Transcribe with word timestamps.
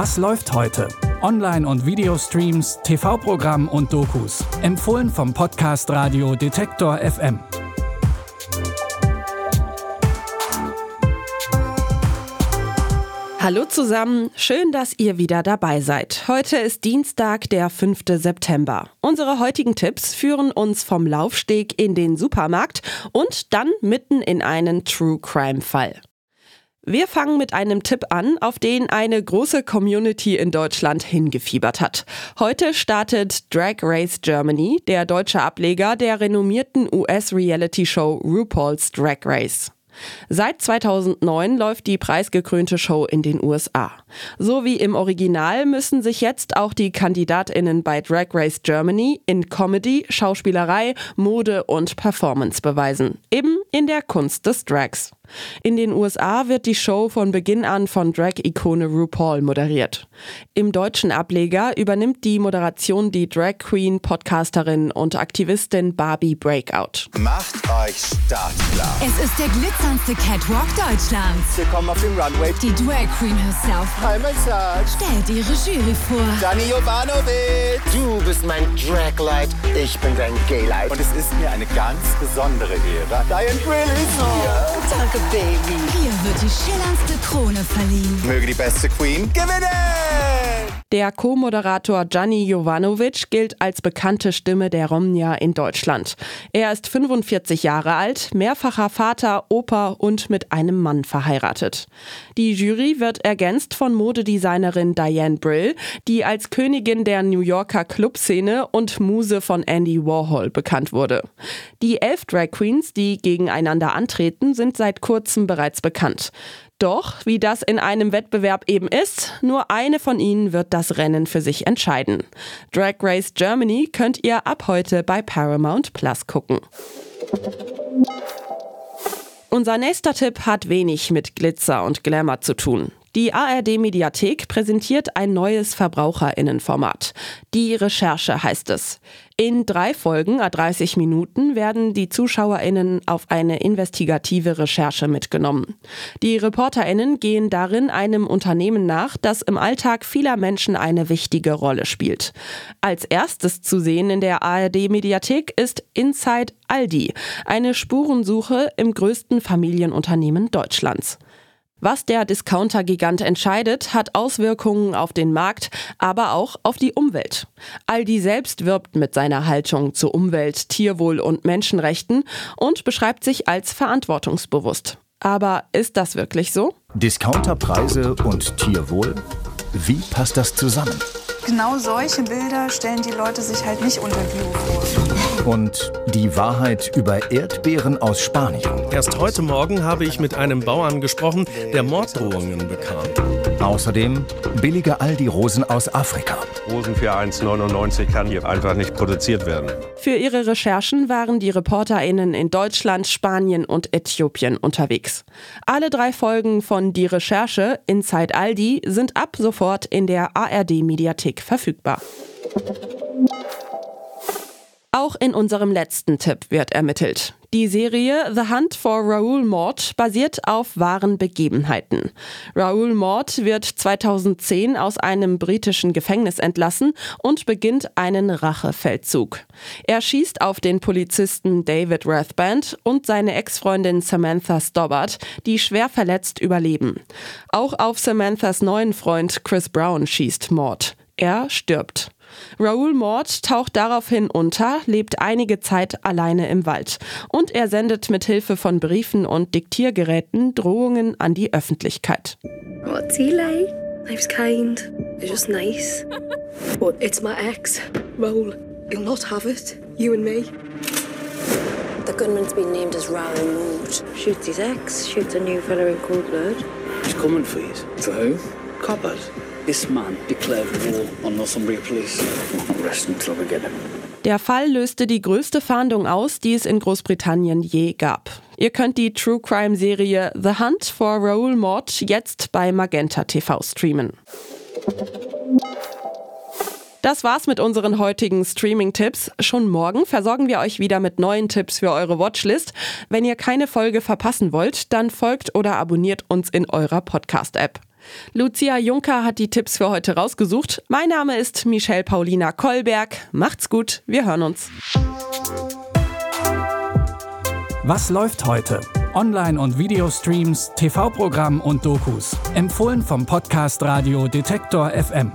Was 0.00 0.16
läuft 0.16 0.52
heute? 0.52 0.86
Online- 1.22 1.66
und 1.66 1.84
Videostreams, 1.84 2.78
TV-Programm 2.84 3.66
und 3.66 3.92
Dokus. 3.92 4.44
Empfohlen 4.62 5.10
vom 5.10 5.34
Podcast 5.34 5.90
Radio 5.90 6.36
Detektor 6.36 6.98
FM. 6.98 7.40
Hallo 13.40 13.64
zusammen, 13.64 14.30
schön, 14.36 14.70
dass 14.70 14.94
ihr 14.96 15.18
wieder 15.18 15.42
dabei 15.42 15.80
seid. 15.80 16.28
Heute 16.28 16.58
ist 16.58 16.84
Dienstag, 16.84 17.50
der 17.50 17.68
5. 17.68 18.02
September. 18.08 18.90
Unsere 19.00 19.40
heutigen 19.40 19.74
Tipps 19.74 20.14
führen 20.14 20.52
uns 20.52 20.84
vom 20.84 21.08
Laufsteg 21.08 21.76
in 21.76 21.96
den 21.96 22.16
Supermarkt 22.16 22.82
und 23.10 23.52
dann 23.52 23.72
mitten 23.80 24.22
in 24.22 24.42
einen 24.42 24.84
True 24.84 25.18
Crime 25.18 25.60
Fall. 25.60 26.00
Wir 26.90 27.06
fangen 27.06 27.36
mit 27.36 27.52
einem 27.52 27.82
Tipp 27.82 28.06
an, 28.08 28.38
auf 28.40 28.58
den 28.58 28.88
eine 28.88 29.22
große 29.22 29.62
Community 29.62 30.36
in 30.38 30.50
Deutschland 30.50 31.02
hingefiebert 31.02 31.82
hat. 31.82 32.06
Heute 32.38 32.72
startet 32.72 33.54
Drag 33.54 33.74
Race 33.82 34.22
Germany, 34.22 34.80
der 34.88 35.04
deutsche 35.04 35.42
Ableger 35.42 35.96
der 35.96 36.18
renommierten 36.18 36.88
US-Reality-Show 36.90 38.22
RuPaul's 38.24 38.90
Drag 38.90 39.18
Race. 39.26 39.70
Seit 40.30 40.62
2009 40.62 41.58
läuft 41.58 41.86
die 41.88 41.98
preisgekrönte 41.98 42.78
Show 42.78 43.04
in 43.04 43.20
den 43.20 43.44
USA. 43.44 43.92
So 44.38 44.64
wie 44.64 44.76
im 44.76 44.94
Original 44.94 45.66
müssen 45.66 46.02
sich 46.02 46.22
jetzt 46.22 46.56
auch 46.56 46.72
die 46.72 46.90
Kandidatinnen 46.90 47.82
bei 47.82 48.00
Drag 48.00 48.28
Race 48.32 48.62
Germany 48.62 49.20
in 49.26 49.50
Comedy, 49.50 50.06
Schauspielerei, 50.08 50.94
Mode 51.16 51.64
und 51.64 51.96
Performance 51.96 52.62
beweisen. 52.62 53.18
Eben 53.30 53.58
in 53.72 53.86
der 53.86 54.00
Kunst 54.00 54.46
des 54.46 54.64
Drags. 54.64 55.10
In 55.62 55.76
den 55.76 55.92
USA 55.92 56.48
wird 56.48 56.66
die 56.66 56.74
Show 56.74 57.08
von 57.08 57.30
Beginn 57.30 57.64
an 57.64 57.86
von 57.86 58.12
Drag-Ikone 58.12 58.86
RuPaul 58.86 59.42
moderiert. 59.42 60.08
Im 60.54 60.72
deutschen 60.72 61.12
Ableger 61.12 61.76
übernimmt 61.76 62.24
die 62.24 62.38
Moderation 62.38 63.10
die 63.10 63.28
Drag 63.28 63.58
Queen, 63.58 64.00
Podcasterin 64.00 64.90
und 64.90 65.14
Aktivistin 65.14 65.94
Barbie 65.94 66.34
Breakout. 66.34 67.10
Macht 67.18 67.54
euch 67.84 67.96
startklar. 68.26 68.96
Es 69.00 69.24
ist 69.24 69.38
der 69.38 69.48
glitzerndste 69.48 70.14
Catwalk 70.14 70.68
Deutschlands. 70.76 71.56
Willkommen 71.56 71.90
auf 71.90 72.00
dem 72.00 72.18
Runway. 72.18 72.54
Die 72.62 72.74
Drag 72.74 73.06
Queen 73.18 73.36
herself 73.36 73.88
Hi, 74.00 74.18
stellt 74.86 75.28
ihre 75.28 75.52
Jury 75.52 75.94
vor. 76.08 76.18
Dani 76.40 76.68
Jovanovic. 76.70 77.67
Du 77.92 78.22
bist 78.24 78.44
mein 78.44 78.64
Draglight, 78.76 79.48
ich 79.74 79.98
bin 79.98 80.16
dein 80.16 80.32
Gaylight. 80.48 80.90
Und 80.90 81.00
es 81.00 81.12
ist 81.12 81.32
mir 81.38 81.50
eine 81.50 81.66
ganz 81.66 81.98
besondere 82.20 82.74
Ehre, 82.74 83.24
Diane 83.28 83.58
Brill 83.64 83.82
ist 83.82 84.16
hier. 84.16 84.66
danke, 84.90 85.18
Baby. 85.30 85.78
Hier 85.92 86.12
wird 86.24 86.42
die 86.42 86.50
schillerndste 86.50 87.14
Krone 87.26 87.64
verliehen. 87.64 88.22
Möge 88.26 88.46
die 88.46 88.54
beste 88.54 88.88
Queen 88.88 89.32
gewinnen. 89.32 90.08
Der 90.90 91.12
Co-Moderator 91.12 92.06
Gianni 92.06 92.46
Jovanovic 92.46 93.28
gilt 93.28 93.60
als 93.60 93.82
bekannte 93.82 94.32
Stimme 94.32 94.70
der 94.70 94.86
Romnia 94.86 95.34
in 95.34 95.52
Deutschland. 95.52 96.14
Er 96.54 96.72
ist 96.72 96.88
45 96.88 97.62
Jahre 97.62 97.92
alt, 97.92 98.34
mehrfacher 98.34 98.88
Vater, 98.88 99.44
Opa 99.50 99.88
und 99.88 100.30
mit 100.30 100.50
einem 100.50 100.80
Mann 100.80 101.04
verheiratet. 101.04 101.88
Die 102.38 102.54
Jury 102.54 103.00
wird 103.00 103.22
ergänzt 103.22 103.74
von 103.74 103.92
Modedesignerin 103.92 104.94
Diane 104.94 105.36
Brill, 105.36 105.76
die 106.08 106.24
als 106.24 106.48
Königin 106.48 107.04
der 107.04 107.22
New 107.22 107.42
Yorker 107.68 107.84
Clubszene 107.84 108.66
und 108.68 108.98
Muse 108.98 109.42
von 109.42 109.62
Andy 109.62 110.02
Warhol 110.06 110.48
bekannt 110.48 110.90
wurde. 110.94 111.22
Die 111.82 112.00
elf 112.00 112.24
Drag 112.24 112.50
Queens, 112.50 112.94
die 112.94 113.18
gegeneinander 113.18 113.94
antreten, 113.94 114.54
sind 114.54 114.78
seit 114.78 115.02
kurzem 115.02 115.46
bereits 115.46 115.82
bekannt. 115.82 116.30
Doch, 116.78 117.26
wie 117.26 117.38
das 117.38 117.60
in 117.60 117.78
einem 117.78 118.10
Wettbewerb 118.12 118.64
eben 118.68 118.88
ist, 118.88 119.34
nur 119.42 119.70
eine 119.70 119.98
von 119.98 120.18
ihnen 120.18 120.54
wird 120.54 120.68
das 120.72 120.96
Rennen 120.96 121.26
für 121.26 121.42
sich 121.42 121.66
entscheiden. 121.66 122.22
Drag 122.72 122.94
Race 123.02 123.34
Germany 123.34 123.90
könnt 123.92 124.24
ihr 124.24 124.46
ab 124.46 124.66
heute 124.66 125.02
bei 125.02 125.20
Paramount 125.20 125.92
Plus 125.92 126.26
gucken. 126.26 126.60
Unser 129.50 129.76
nächster 129.76 130.14
Tipp 130.14 130.46
hat 130.46 130.70
wenig 130.70 131.10
mit 131.10 131.36
Glitzer 131.36 131.84
und 131.84 132.02
Glamour 132.02 132.40
zu 132.40 132.54
tun. 132.54 132.92
Die 133.14 133.32
ARD 133.32 133.78
Mediathek 133.78 134.48
präsentiert 134.48 135.16
ein 135.16 135.32
neues 135.32 135.74
Verbraucherinnenformat. 135.74 137.14
Die 137.54 137.74
Recherche 137.74 138.42
heißt 138.42 138.68
es. 138.70 139.00
In 139.38 139.64
drei 139.64 139.94
Folgen 139.94 140.40
a 140.40 140.50
30 140.50 140.96
Minuten 140.96 141.54
werden 141.54 141.94
die 141.94 142.08
Zuschauerinnen 142.08 143.00
auf 143.06 143.24
eine 143.28 143.60
investigative 143.60 144.58
Recherche 144.58 145.08
mitgenommen. 145.08 145.76
Die 146.22 146.36
Reporterinnen 146.36 147.18
gehen 147.18 147.48
darin 147.48 147.88
einem 147.88 148.26
Unternehmen 148.26 148.84
nach, 148.84 149.16
das 149.16 149.40
im 149.40 149.56
Alltag 149.56 150.04
vieler 150.04 150.36
Menschen 150.36 150.76
eine 150.76 151.08
wichtige 151.08 151.52
Rolle 151.52 151.86
spielt. 151.86 152.32
Als 152.80 153.04
erstes 153.04 153.62
zu 153.62 153.80
sehen 153.80 154.10
in 154.10 154.20
der 154.20 154.42
ARD 154.42 154.90
Mediathek 154.90 155.54
ist 155.58 155.82
Inside 155.94 156.52
Aldi, 156.66 157.14
eine 157.46 157.74
Spurensuche 157.74 158.68
im 158.76 158.92
größten 158.92 159.40
Familienunternehmen 159.40 160.50
Deutschlands. 160.50 161.18
Was 161.80 162.04
der 162.04 162.24
Discounter-Gigant 162.24 163.20
entscheidet, 163.20 163.94
hat 163.94 164.14
Auswirkungen 164.14 164.94
auf 164.94 165.12
den 165.12 165.32
Markt, 165.32 165.70
aber 165.98 166.32
auch 166.32 166.56
auf 166.62 166.76
die 166.76 166.92
Umwelt. 166.92 167.46
Aldi 167.86 168.20
selbst 168.20 168.64
wirbt 168.64 168.96
mit 168.96 169.14
seiner 169.14 169.46
Haltung 169.46 169.94
zu 169.94 170.10
Umwelt, 170.10 170.68
Tierwohl 170.68 171.20
und 171.20 171.44
Menschenrechten 171.44 172.24
und 172.56 172.84
beschreibt 172.84 173.22
sich 173.22 173.46
als 173.46 173.72
verantwortungsbewusst. 173.72 174.98
Aber 175.20 175.64
ist 175.72 175.96
das 175.96 176.16
wirklich 176.16 176.52
so? 176.52 176.74
Discounterpreise 176.94 178.14
und 178.24 178.56
Tierwohl? 178.56 179.14
Wie 179.72 180.00
passt 180.10 180.36
das 180.36 180.54
zusammen? 180.54 180.98
Genau 181.48 181.78
solche 181.78 182.24
Bilder 182.24 182.68
stellen 182.68 183.00
die 183.00 183.10
Leute 183.10 183.40
sich 183.40 183.64
halt 183.64 183.82
nicht 183.82 183.96
unter 183.96 184.18
Bio 184.18 184.52
vor. 184.52 185.50
Und 185.50 185.90
die 186.12 186.36
Wahrheit 186.36 186.94
über 186.94 187.32
Erdbeeren 187.32 187.96
aus 188.02 188.20
Spanien. 188.20 188.68
Erst 188.90 189.18
heute 189.18 189.40
Morgen 189.40 189.82
habe 189.82 190.04
ich 190.04 190.20
mit 190.20 190.34
einem 190.34 190.60
Bauern 190.60 191.00
gesprochen, 191.00 191.46
der 191.72 191.82
Morddrohungen 191.82 192.68
bekam. 192.68 193.02
Außerdem 193.60 194.24
billige 194.60 195.00
Aldi-Rosen 195.00 195.64
aus 195.64 195.92
Afrika. 195.92 196.38
Rosen 196.70 196.94
für 196.94 197.12
1,99 197.12 198.06
kann 198.06 198.28
hier 198.28 198.44
einfach 198.44 198.74
nicht 198.74 198.94
produziert 198.94 199.46
werden. 199.46 199.70
Für 199.96 200.14
ihre 200.14 200.46
Recherchen 200.46 201.08
waren 201.08 201.40
die 201.40 201.50
ReporterInnen 201.50 202.34
in 202.34 202.50
Deutschland, 202.50 203.06
Spanien 203.06 203.64
und 203.64 203.92
Äthiopien 203.94 204.56
unterwegs. 204.56 205.24
Alle 205.66 205.90
drei 205.90 206.12
Folgen 206.12 206.62
von 206.62 206.92
Die 206.92 207.06
Recherche 207.06 207.80
Inside 207.86 208.34
Aldi 208.34 208.82
sind 208.86 209.16
ab 209.16 209.36
sofort 209.36 209.86
in 209.86 210.06
der 210.06 210.36
ARD-Mediathek 210.36 211.40
verfügbar. 211.40 212.00
Auch 214.92 215.16
in 215.20 215.34
unserem 215.34 215.72
letzten 215.72 216.18
Tipp 216.18 216.46
wird 216.50 216.72
ermittelt. 216.72 217.34
Die 217.54 217.66
Serie 217.66 218.30
The 218.34 218.52
Hunt 218.54 218.74
for 218.74 219.00
Raoul 219.00 219.42
Mord 219.42 219.96
basiert 219.96 220.46
auf 220.46 220.76
wahren 220.76 221.16
Begebenheiten. 221.16 222.10
Raoul 222.54 222.92
Mord 222.92 223.42
wird 223.42 223.64
2010 223.64 224.76
aus 224.76 224.98
einem 224.98 225.38
britischen 225.38 225.94
Gefängnis 225.94 226.38
entlassen 226.40 226.92
und 227.22 227.46
beginnt 227.46 227.96
einen 227.96 228.28
Rachefeldzug. 228.28 229.46
Er 229.84 230.02
schießt 230.02 230.42
auf 230.42 230.60
den 230.60 230.80
Polizisten 230.80 231.64
David 231.64 232.04
Rathband 232.04 232.76
und 232.82 233.06
seine 233.06 233.34
Ex-Freundin 233.34 234.02
Samantha 234.02 234.60
Stobbart, 234.60 235.16
die 235.46 235.58
schwer 235.58 235.88
verletzt 235.88 236.40
überleben. 236.40 237.00
Auch 237.48 237.72
auf 237.78 237.98
Samanthas 237.98 238.60
neuen 238.60 238.92
Freund 238.92 239.42
Chris 239.44 239.70
Brown 239.70 240.06
schießt 240.06 240.50
Mord. 240.50 240.96
Er 241.16 241.48
stirbt. 241.48 242.10
Raoul 242.58 242.94
Mord 242.94 243.42
taucht 243.42 243.76
daraufhin 243.76 244.30
unter, 244.30 244.80
lebt 244.86 245.20
einige 245.20 245.60
Zeit 245.60 246.04
alleine 246.04 246.48
im 246.48 246.66
Wald 246.66 246.98
und 247.28 247.54
er 247.54 247.68
sendet 247.68 248.10
mit 248.10 248.24
Hilfe 248.24 248.56
von 248.56 248.80
Briefen 248.80 249.26
und 249.26 249.54
Diktiergeräten 249.54 250.54
Drohungen 250.54 251.18
an 251.20 251.34
die 251.34 251.52
Öffentlichkeit. 251.52 252.38
What's 252.84 253.16
he 253.16 253.30
like? 253.30 253.68
Life's 254.08 254.28
kind. 254.28 254.90
It's 255.18 255.30
just 255.30 255.48
nice. 255.48 256.06
but 256.80 256.96
it's 257.00 257.20
my 257.20 257.34
ex, 257.36 257.80
Raoul. 258.16 258.54
He'll 258.90 259.00
not 259.00 259.22
have 259.24 259.44
it. 259.44 259.78
You 259.98 260.14
and 260.14 260.24
me. 260.24 260.44
The 262.06 262.14
gunman's 262.16 262.54
been 262.54 262.72
named 262.72 262.94
as 262.94 263.08
Raoul 263.08 263.44
Mood. 263.44 264.02
Shoots 264.16 264.46
his 264.46 264.58
ex, 264.58 265.04
shoots 265.04 265.34
a 265.34 265.40
new 265.40 265.60
fella 265.60 265.86
in 265.86 265.98
cold 265.98 266.26
blood. 266.28 266.56
He's 267.04 267.12
coming 267.14 267.44
for 267.44 267.58
you. 267.58 267.74
For 267.98 268.12
who? 268.12 268.38
Coppers. 268.82 269.30
This 269.68 269.86
man 269.90 270.16
declared 270.30 270.66
war 270.82 271.04
on 271.26 271.36
Northumbria 271.36 271.78
Police. 271.80 272.24
Resting 272.82 273.16
until 273.16 273.38
we 273.38 273.44
get 273.44 273.60
him. 273.60 273.70
Der 274.24 274.38
Fall 274.38 274.66
löste 274.66 275.06
die 275.06 275.20
größte 275.20 275.60
Fahndung 275.60 276.06
aus, 276.06 276.40
die 276.40 276.54
es 276.54 276.64
in 276.64 276.78
Großbritannien 276.78 277.60
je 277.60 277.92
gab. 277.92 278.30
Ihr 278.56 278.70
könnt 278.70 278.96
die 278.96 279.12
True 279.12 279.40
Crime 279.40 279.76
Serie 279.76 280.32
The 280.34 280.58
Hunt 280.58 280.86
for 280.86 281.18
Raoul 281.18 281.54
Mord 281.54 282.00
jetzt 282.00 282.50
bei 282.50 282.72
Magenta 282.72 283.24
TV 283.24 283.60
streamen. 283.62 284.14
Das 287.02 287.22
war's 287.22 287.46
mit 287.46 287.60
unseren 287.60 287.98
heutigen 287.98 288.46
Streaming-Tipps. 288.46 289.30
Schon 289.38 289.68
morgen 289.68 290.06
versorgen 290.06 290.48
wir 290.48 290.60
euch 290.60 290.78
wieder 290.78 290.98
mit 290.98 291.18
neuen 291.18 291.50
Tipps 291.50 291.80
für 291.80 291.92
eure 291.92 292.18
Watchlist. 292.18 292.72
Wenn 293.10 293.26
ihr 293.26 293.36
keine 293.36 293.66
Folge 293.66 294.00
verpassen 294.00 294.50
wollt, 294.50 294.94
dann 294.94 295.10
folgt 295.10 295.54
oder 295.54 295.76
abonniert 295.76 296.24
uns 296.28 296.48
in 296.48 296.70
eurer 296.70 297.02
Podcast-App. 297.02 297.80
Lucia 298.32 298.78
Juncker 298.78 299.24
hat 299.24 299.38
die 299.38 299.50
Tipps 299.50 299.78
für 299.78 299.90
heute 299.90 300.14
rausgesucht. 300.14 300.82
Mein 300.88 301.08
Name 301.08 301.36
ist 301.36 301.66
Michelle 301.66 302.04
Paulina 302.04 302.52
Kolberg. 302.52 303.16
Macht's 303.32 303.68
gut, 303.68 304.02
wir 304.06 304.24
hören 304.24 304.42
uns. 304.42 304.70
Was 307.84 308.10
läuft 308.10 308.44
heute? 308.44 308.80
Online- 309.14 309.58
und 309.58 309.78
Videostreams, 309.78 310.72
TV-Programm 310.76 311.60
und 311.60 311.84
Dokus. 311.86 312.36
Empfohlen 312.54 313.02
vom 313.02 313.24
Podcast 313.24 313.82
Radio 313.82 314.28
Detektor 314.28 314.90
FM. 314.90 315.32